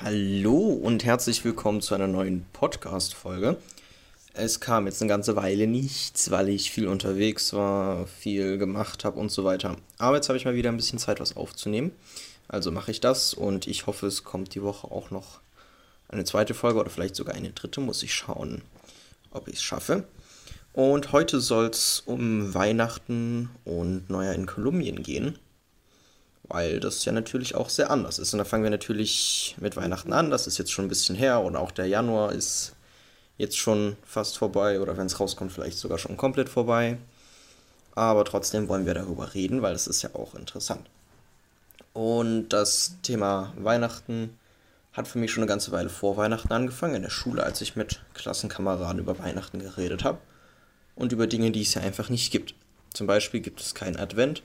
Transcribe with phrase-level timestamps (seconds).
[0.00, 3.56] Hallo und herzlich willkommen zu einer neuen Podcast-Folge.
[4.32, 9.18] Es kam jetzt eine ganze Weile nichts, weil ich viel unterwegs war, viel gemacht habe
[9.18, 9.76] und so weiter.
[9.98, 11.90] Aber jetzt habe ich mal wieder ein bisschen Zeit, was aufzunehmen.
[12.46, 15.40] Also mache ich das und ich hoffe, es kommt die Woche auch noch
[16.08, 17.80] eine zweite Folge oder vielleicht sogar eine dritte.
[17.80, 18.62] Muss ich schauen,
[19.32, 20.04] ob ich es schaffe.
[20.74, 25.40] Und heute soll es um Weihnachten und Neujahr in Kolumbien gehen
[26.48, 28.32] weil das ja natürlich auch sehr anders ist.
[28.32, 31.40] Und da fangen wir natürlich mit Weihnachten an, das ist jetzt schon ein bisschen her
[31.40, 32.74] und auch der Januar ist
[33.36, 36.98] jetzt schon fast vorbei oder wenn es rauskommt, vielleicht sogar schon komplett vorbei.
[37.94, 40.86] Aber trotzdem wollen wir darüber reden, weil es ist ja auch interessant.
[41.92, 44.38] Und das Thema Weihnachten
[44.92, 47.76] hat für mich schon eine ganze Weile vor Weihnachten angefangen, in der Schule, als ich
[47.76, 50.18] mit Klassenkameraden über Weihnachten geredet habe
[50.94, 52.54] und über Dinge, die es ja einfach nicht gibt.
[52.94, 54.42] Zum Beispiel gibt es keinen Advent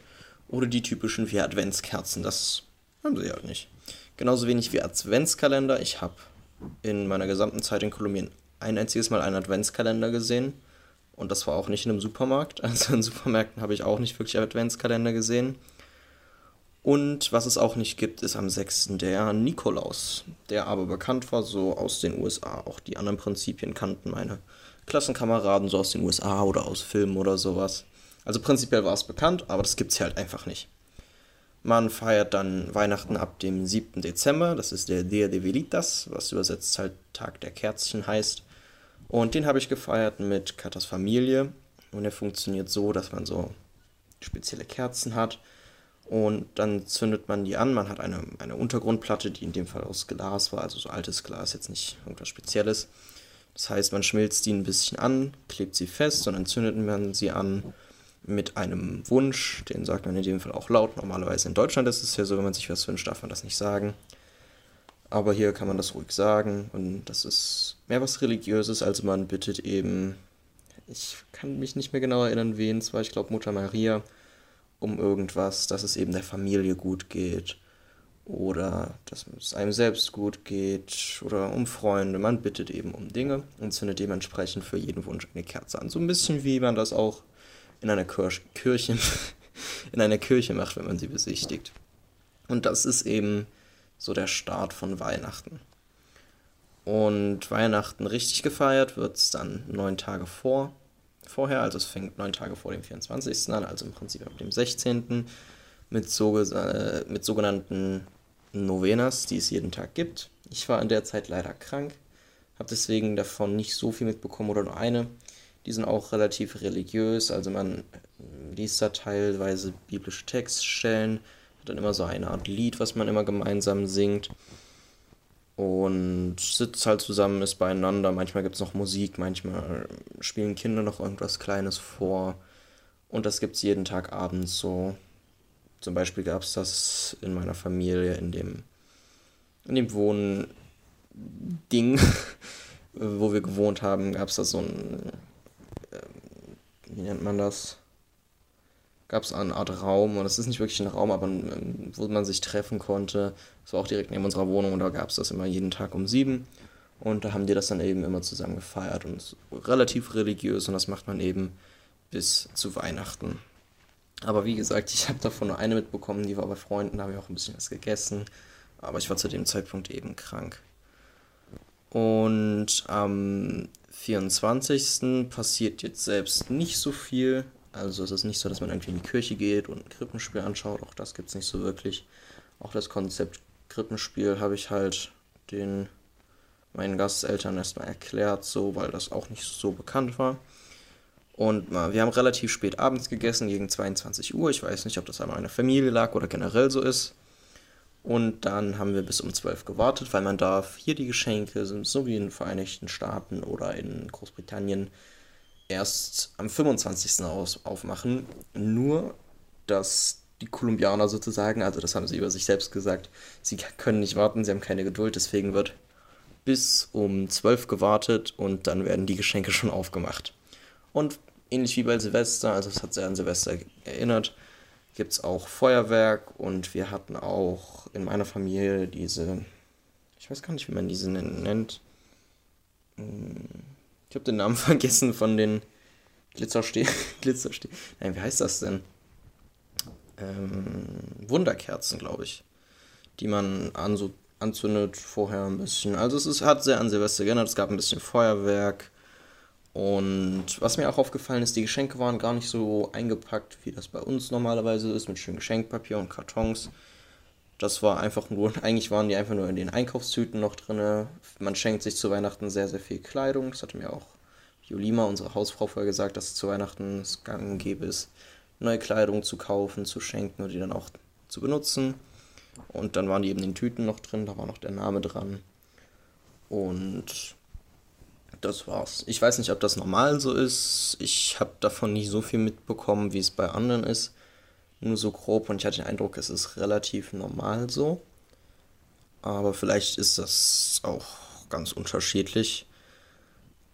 [0.47, 2.23] oder die typischen vier Adventskerzen.
[2.23, 2.63] Das
[3.03, 3.69] haben sie halt nicht.
[4.17, 5.81] Genauso wenig wie Adventskalender.
[5.81, 6.15] Ich habe
[6.81, 10.53] in meiner gesamten Zeit in Kolumbien ein einziges Mal einen Adventskalender gesehen.
[11.15, 12.63] Und das war auch nicht in einem Supermarkt.
[12.63, 15.55] Also in Supermärkten habe ich auch nicht wirklich Adventskalender gesehen.
[16.83, 18.89] Und was es auch nicht gibt, ist am 6.
[18.97, 22.61] der Nikolaus, der aber bekannt war, so aus den USA.
[22.65, 24.39] Auch die anderen Prinzipien kannten meine
[24.85, 27.85] Klassenkameraden so aus den USA oder aus Filmen oder sowas.
[28.25, 30.69] Also prinzipiell war es bekannt, aber das gibt es halt einfach nicht.
[31.61, 34.01] Man feiert dann Weihnachten ab dem 7.
[34.01, 38.43] Dezember, das ist der Dia de Velitas, was übersetzt halt Tag der Kerzchen heißt.
[39.07, 41.53] Und den habe ich gefeiert mit Katas Familie.
[41.91, 43.51] Und er funktioniert so, dass man so
[44.21, 45.39] spezielle Kerzen hat.
[46.05, 47.73] Und dann zündet man die an.
[47.73, 51.23] Man hat eine, eine Untergrundplatte, die in dem Fall aus Glas war, also so altes
[51.23, 52.87] Glas, jetzt nicht irgendwas Spezielles.
[53.53, 57.13] Das heißt, man schmilzt die ein bisschen an, klebt sie fest und dann zündet man
[57.13, 57.73] sie an
[58.25, 60.97] mit einem Wunsch, den sagt man in dem Fall auch laut.
[60.97, 63.43] Normalerweise in Deutschland ist es ja so, wenn man sich was wünscht, darf man das
[63.43, 63.93] nicht sagen.
[65.09, 69.27] Aber hier kann man das ruhig sagen und das ist mehr was Religiöses, also man
[69.27, 70.15] bittet eben,
[70.87, 74.01] ich kann mich nicht mehr genau erinnern, wen es war, ich glaube Mutter Maria,
[74.79, 77.57] um irgendwas, dass es eben der Familie gut geht
[78.25, 82.19] oder dass es einem selbst gut geht oder um Freunde.
[82.19, 85.89] Man bittet eben um Dinge und zündet dementsprechend für jeden Wunsch eine Kerze an.
[85.89, 87.21] So ein bisschen wie man das auch
[87.83, 88.97] in einer Kirche,
[89.91, 91.71] in einer Kirche macht, wenn man sie besichtigt.
[92.47, 93.45] Und das ist eben
[93.97, 95.59] so der Start von Weihnachten.
[96.85, 100.73] Und Weihnachten richtig gefeiert wird es dann neun Tage vor,
[101.25, 103.53] vorher, also es fängt neun Tage vor dem 24.
[103.53, 105.25] an, also im Prinzip ab dem 16.
[105.89, 108.07] mit, so, äh, mit sogenannten
[108.51, 110.29] Novenas, die es jeden Tag gibt.
[110.49, 111.93] Ich war in der Zeit leider krank,
[112.59, 115.07] habe deswegen davon nicht so viel mitbekommen oder nur eine.
[115.65, 117.83] Die sind auch relativ religiös, also man
[118.55, 121.19] liest da teilweise biblische Textstellen,
[121.59, 124.29] hat dann immer so eine Art Lied, was man immer gemeinsam singt
[125.55, 128.11] und sitzt halt zusammen, ist beieinander.
[128.11, 129.87] Manchmal gibt es noch Musik, manchmal
[130.19, 132.35] spielen Kinder noch irgendwas Kleines vor.
[133.09, 134.95] Und das gibt es jeden Tag abends so.
[135.79, 138.63] Zum Beispiel gab es das in meiner Familie, in dem,
[139.65, 140.49] in dem Wohnding,
[142.93, 145.11] wo wir gewohnt haben, gab es da so ein
[146.85, 147.77] wie nennt man das?
[149.07, 152.25] Gab es eine Art Raum, und es ist nicht wirklich ein Raum, aber wo man
[152.25, 153.33] sich treffen konnte.
[153.63, 155.93] Das war auch direkt neben unserer Wohnung und da gab es das immer jeden Tag
[155.93, 156.47] um sieben.
[156.99, 160.87] Und da haben die das dann eben immer zusammen gefeiert und relativ religiös und das
[160.87, 161.51] macht man eben
[162.11, 163.39] bis zu Weihnachten.
[164.23, 167.13] Aber wie gesagt, ich habe davon nur eine mitbekommen, die war bei Freunden, da habe
[167.13, 168.25] ich auch ein bisschen was gegessen.
[168.79, 170.61] Aber ich war zu dem Zeitpunkt eben krank.
[171.93, 175.29] Und am 24.
[175.29, 177.45] passiert jetzt selbst nicht so viel.
[177.71, 180.41] Also es ist nicht so, dass man irgendwie in die Kirche geht und ein Krippenspiel
[180.41, 180.83] anschaut.
[180.83, 182.05] Auch das gibt es nicht so wirklich.
[182.59, 183.39] Auch das Konzept
[183.69, 185.11] Krippenspiel habe ich halt
[185.51, 185.87] den
[186.73, 190.37] meinen Gasteltern erstmal erklärt, so, weil das auch nicht so bekannt war.
[191.35, 194.49] Und wir haben relativ spät abends gegessen, gegen 22 Uhr.
[194.49, 197.13] Ich weiß nicht, ob das an meiner Familie lag oder generell so ist.
[198.03, 202.05] Und dann haben wir bis um 12 gewartet, weil man darf hier die Geschenke, so
[202.05, 204.89] wie in den Vereinigten Staaten oder in Großbritannien,
[205.69, 207.23] erst am 25.
[207.25, 208.25] Aus aufmachen.
[208.53, 209.15] Nur,
[209.67, 213.09] dass die Kolumbianer sozusagen, also das haben sie über sich selbst gesagt,
[213.41, 215.73] sie können nicht warten, sie haben keine Geduld, deswegen wird
[216.43, 220.33] bis um 12 gewartet und dann werden die Geschenke schon aufgemacht.
[220.91, 224.35] Und ähnlich wie bei Silvester, also es hat sehr an Silvester erinnert,
[224.93, 229.43] gibt es auch Feuerwerk und wir hatten auch in meiner Familie diese,
[230.19, 231.81] ich weiß gar nicht, wie man diese nennt.
[232.97, 233.49] Hm,
[234.09, 235.61] ich habe den Namen vergessen von den
[236.35, 236.85] Glitzerste
[237.21, 237.69] Glitzerste
[237.99, 238.81] Nein, wie heißt das denn?
[240.17, 242.43] Ähm, Wunderkerzen, glaube ich.
[243.19, 245.95] Die man an so anzündet vorher ein bisschen.
[245.95, 247.47] Also es ist, hat sehr an Silvester geändert.
[247.47, 248.91] Es gab ein bisschen Feuerwerk.
[249.73, 253.87] Und was mir auch aufgefallen ist, die Geschenke waren gar nicht so eingepackt, wie das
[253.87, 256.69] bei uns normalerweise ist, mit schönem Geschenkpapier und Kartons.
[257.57, 261.07] Das war einfach nur, eigentlich waren die einfach nur in den Einkaufstüten noch drin.
[261.39, 263.51] Man schenkt sich zu Weihnachten sehr, sehr viel Kleidung.
[263.51, 264.05] Das hatte mir auch
[264.61, 268.09] Julima, unsere Hausfrau, vorher gesagt, dass es zu Weihnachten es gang gäbe ist,
[268.59, 270.89] neue Kleidung zu kaufen, zu schenken und die dann auch
[271.27, 271.95] zu benutzen.
[272.67, 275.01] Und dann waren die eben in den Tüten noch drin, da war noch der Name
[275.01, 275.39] dran.
[276.49, 277.35] Und
[278.45, 279.03] das war's.
[279.07, 280.97] Ich weiß nicht, ob das normal so ist.
[280.99, 284.13] Ich habe davon nicht so viel mitbekommen, wie es bei anderen ist.
[284.79, 288.01] Nur so grob und ich hatte den Eindruck, es ist relativ normal so.
[289.21, 291.05] Aber vielleicht ist das auch
[291.49, 292.67] ganz unterschiedlich.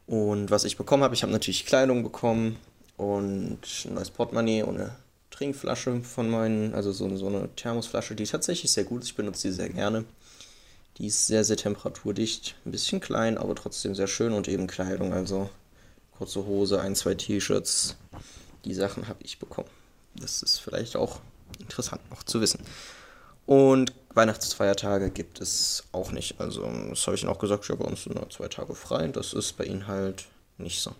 [0.06, 2.57] Und was ich bekommen habe, ich habe natürlich Kleidung bekommen
[2.98, 4.95] und ein neues Portemonnaie und eine
[5.31, 9.10] Trinkflasche von meinen, also so, so eine Thermosflasche, die tatsächlich sehr gut ist.
[9.10, 10.06] Ich benutze die sehr gerne.
[11.00, 12.56] Die ist sehr, sehr temperaturdicht.
[12.66, 15.13] Ein bisschen klein, aber trotzdem sehr schön und eben Kleidung.
[15.13, 15.50] Also
[16.18, 17.96] kurze Hose, ein, zwei T-Shirts.
[18.66, 19.69] Die Sachen habe ich bekommen.
[20.16, 21.22] Das ist vielleicht auch
[21.60, 22.60] interessant noch zu wissen.
[23.46, 26.40] Und Weihnachtsfeiertage gibt es auch nicht.
[26.40, 29.07] Also, das habe ich Ihnen auch gesagt, ja, bei uns sind nur zwei Tage frei.
[29.07, 30.25] Das ist bei Ihnen halt
[30.57, 30.94] nicht so.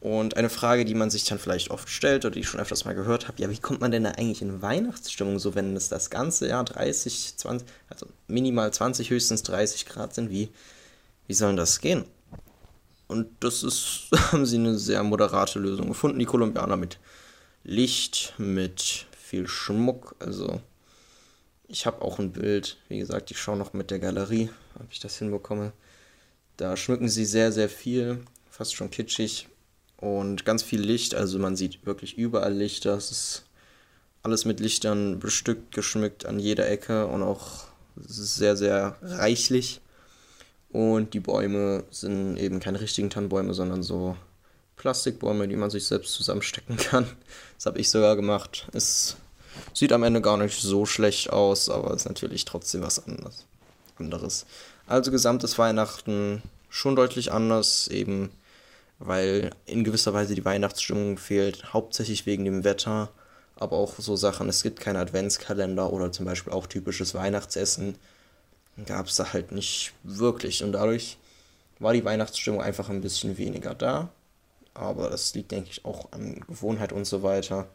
[0.00, 2.86] Und eine Frage, die man sich dann vielleicht oft stellt oder die ich schon öfters
[2.86, 5.90] mal gehört habe, ja, wie kommt man denn da eigentlich in Weihnachtsstimmung, so wenn es
[5.90, 10.48] das ganze Jahr 30, 20, also minimal 20, höchstens 30 Grad sind, wie,
[11.26, 12.06] wie soll das gehen?
[13.08, 16.98] Und das ist, haben sie eine sehr moderate Lösung gefunden, die Kolumbianer mit
[17.62, 20.62] Licht, mit viel Schmuck, also
[21.68, 24.98] ich habe auch ein Bild, wie gesagt, ich schaue noch mit der Galerie, ob ich
[24.98, 25.72] das hinbekomme.
[26.56, 29.46] Da schmücken sie sehr, sehr viel, fast schon kitschig,
[30.00, 32.94] und ganz viel Licht, also man sieht wirklich überall Lichter.
[32.94, 33.44] Es ist
[34.22, 37.64] alles mit Lichtern bestückt, geschmückt an jeder Ecke und auch
[37.96, 39.80] sehr, sehr reichlich.
[40.70, 44.16] Und die Bäume sind eben keine richtigen Tannenbäume, sondern so
[44.76, 47.06] Plastikbäume, die man sich selbst zusammenstecken kann.
[47.56, 48.68] Das habe ich sogar gemacht.
[48.72, 49.18] Es
[49.74, 53.04] sieht am Ende gar nicht so schlecht aus, aber ist natürlich trotzdem was
[53.98, 54.46] anderes.
[54.86, 58.30] Also gesamtes Weihnachten schon deutlich anders, eben
[59.00, 63.10] weil in gewisser Weise die Weihnachtsstimmung fehlt, hauptsächlich wegen dem Wetter,
[63.56, 67.96] aber auch so Sachen, es gibt keinen Adventskalender oder zum Beispiel auch typisches Weihnachtsessen,
[68.86, 71.16] gab es da halt nicht wirklich und dadurch
[71.78, 74.10] war die Weihnachtsstimmung einfach ein bisschen weniger da,
[74.74, 77.66] aber das liegt, denke ich, auch an Gewohnheit und so weiter.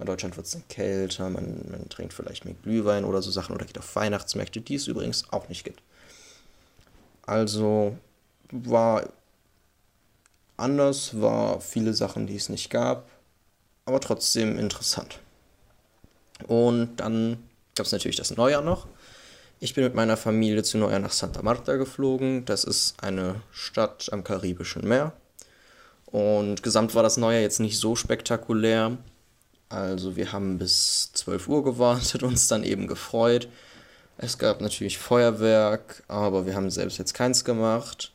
[0.00, 3.54] In Deutschland wird es dann kälter, man, man trinkt vielleicht mehr Glühwein oder so Sachen
[3.54, 5.82] oder geht auf Weihnachtsmärkte, die es übrigens auch nicht gibt.
[7.26, 7.96] Also
[8.50, 9.08] war
[10.56, 13.08] anders, war viele Sachen, die es nicht gab,
[13.84, 15.18] aber trotzdem interessant.
[16.46, 17.38] Und dann
[17.74, 18.86] gab es natürlich das Neujahr noch.
[19.60, 22.44] Ich bin mit meiner Familie zu Neujahr nach Santa Marta geflogen.
[22.44, 25.12] Das ist eine Stadt am Karibischen Meer.
[26.06, 28.98] Und gesamt war das Neujahr jetzt nicht so spektakulär.
[29.68, 33.48] Also wir haben bis 12 Uhr gewartet, uns dann eben gefreut.
[34.16, 38.12] Es gab natürlich Feuerwerk, aber wir haben selbst jetzt keins gemacht.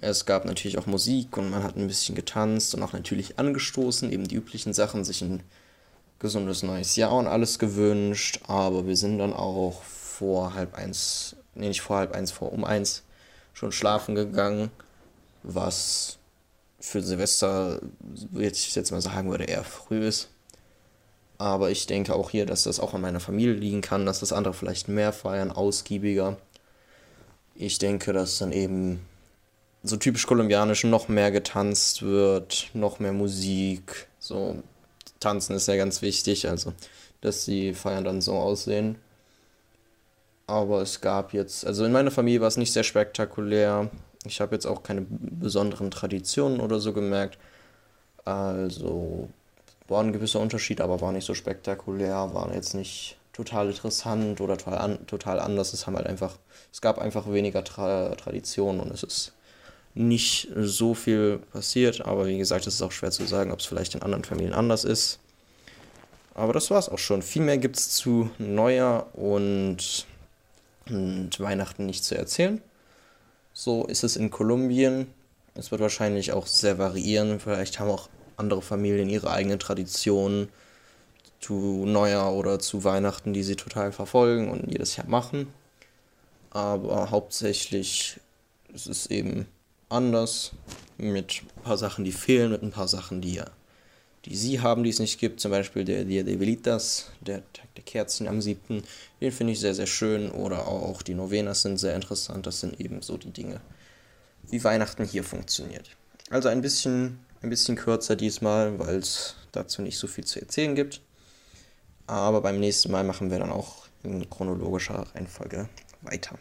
[0.00, 4.12] Es gab natürlich auch Musik und man hat ein bisschen getanzt und auch natürlich angestoßen,
[4.12, 5.42] eben die üblichen Sachen, sich ein
[6.18, 8.40] gesundes neues Jahr und alles gewünscht.
[8.46, 12.64] Aber wir sind dann auch vor halb eins, nee, nicht vor halb eins, vor um
[12.64, 13.04] eins
[13.54, 14.70] schon schlafen gegangen,
[15.42, 16.18] was
[16.78, 17.80] für Silvester,
[18.32, 20.28] jetzt ich jetzt mal sagen würde, eher früh ist.
[21.38, 24.32] Aber ich denke auch hier, dass das auch an meiner Familie liegen kann, dass das
[24.32, 26.36] andere vielleicht mehr feiern, ausgiebiger.
[27.54, 29.00] Ich denke, dass dann eben
[29.86, 34.08] so typisch kolumbianisch noch mehr getanzt wird, noch mehr Musik.
[34.18, 34.62] So,
[35.20, 36.72] tanzen ist ja ganz wichtig, also,
[37.20, 38.96] dass die Feiern dann so aussehen.
[40.46, 43.90] Aber es gab jetzt, also in meiner Familie war es nicht sehr spektakulär.
[44.24, 47.38] Ich habe jetzt auch keine besonderen Traditionen oder so gemerkt.
[48.24, 49.28] Also
[49.88, 54.56] war ein gewisser Unterschied, aber war nicht so spektakulär, war jetzt nicht total interessant oder
[54.56, 55.72] total, an, total anders.
[55.72, 56.38] Es haben halt einfach,
[56.72, 59.32] es gab einfach weniger Tra Traditionen und es ist
[59.96, 63.66] nicht so viel passiert, aber wie gesagt, es ist auch schwer zu sagen, ob es
[63.66, 65.18] vielleicht in anderen Familien anders ist.
[66.34, 67.22] Aber das war es auch schon.
[67.22, 70.06] Viel mehr gibt es zu Neujahr und,
[70.90, 72.60] und Weihnachten nicht zu erzählen.
[73.54, 75.06] So ist es in Kolumbien.
[75.54, 77.40] Es wird wahrscheinlich auch sehr variieren.
[77.40, 80.50] Vielleicht haben auch andere Familien ihre eigenen Traditionen
[81.40, 85.48] zu Neujahr oder zu Weihnachten, die sie total verfolgen und jedes Jahr machen.
[86.50, 88.20] Aber hauptsächlich
[88.74, 89.46] ist es eben
[89.88, 90.52] anders,
[90.98, 93.42] mit ein paar Sachen, die fehlen, mit ein paar Sachen, die,
[94.24, 95.40] die sie haben, die es nicht gibt.
[95.40, 98.82] Zum Beispiel der Dia de Velitas, der Tag der Kerzen am 7.
[99.20, 100.30] Den finde ich sehr, sehr schön.
[100.30, 102.46] Oder auch die Novenas sind sehr interessant.
[102.46, 103.60] Das sind eben so die Dinge,
[104.48, 105.90] wie Weihnachten hier funktioniert.
[106.30, 110.74] Also ein bisschen, ein bisschen kürzer diesmal, weil es dazu nicht so viel zu erzählen
[110.74, 111.00] gibt.
[112.06, 115.68] Aber beim nächsten Mal machen wir dann auch in chronologischer Reihenfolge
[116.02, 116.38] weiter.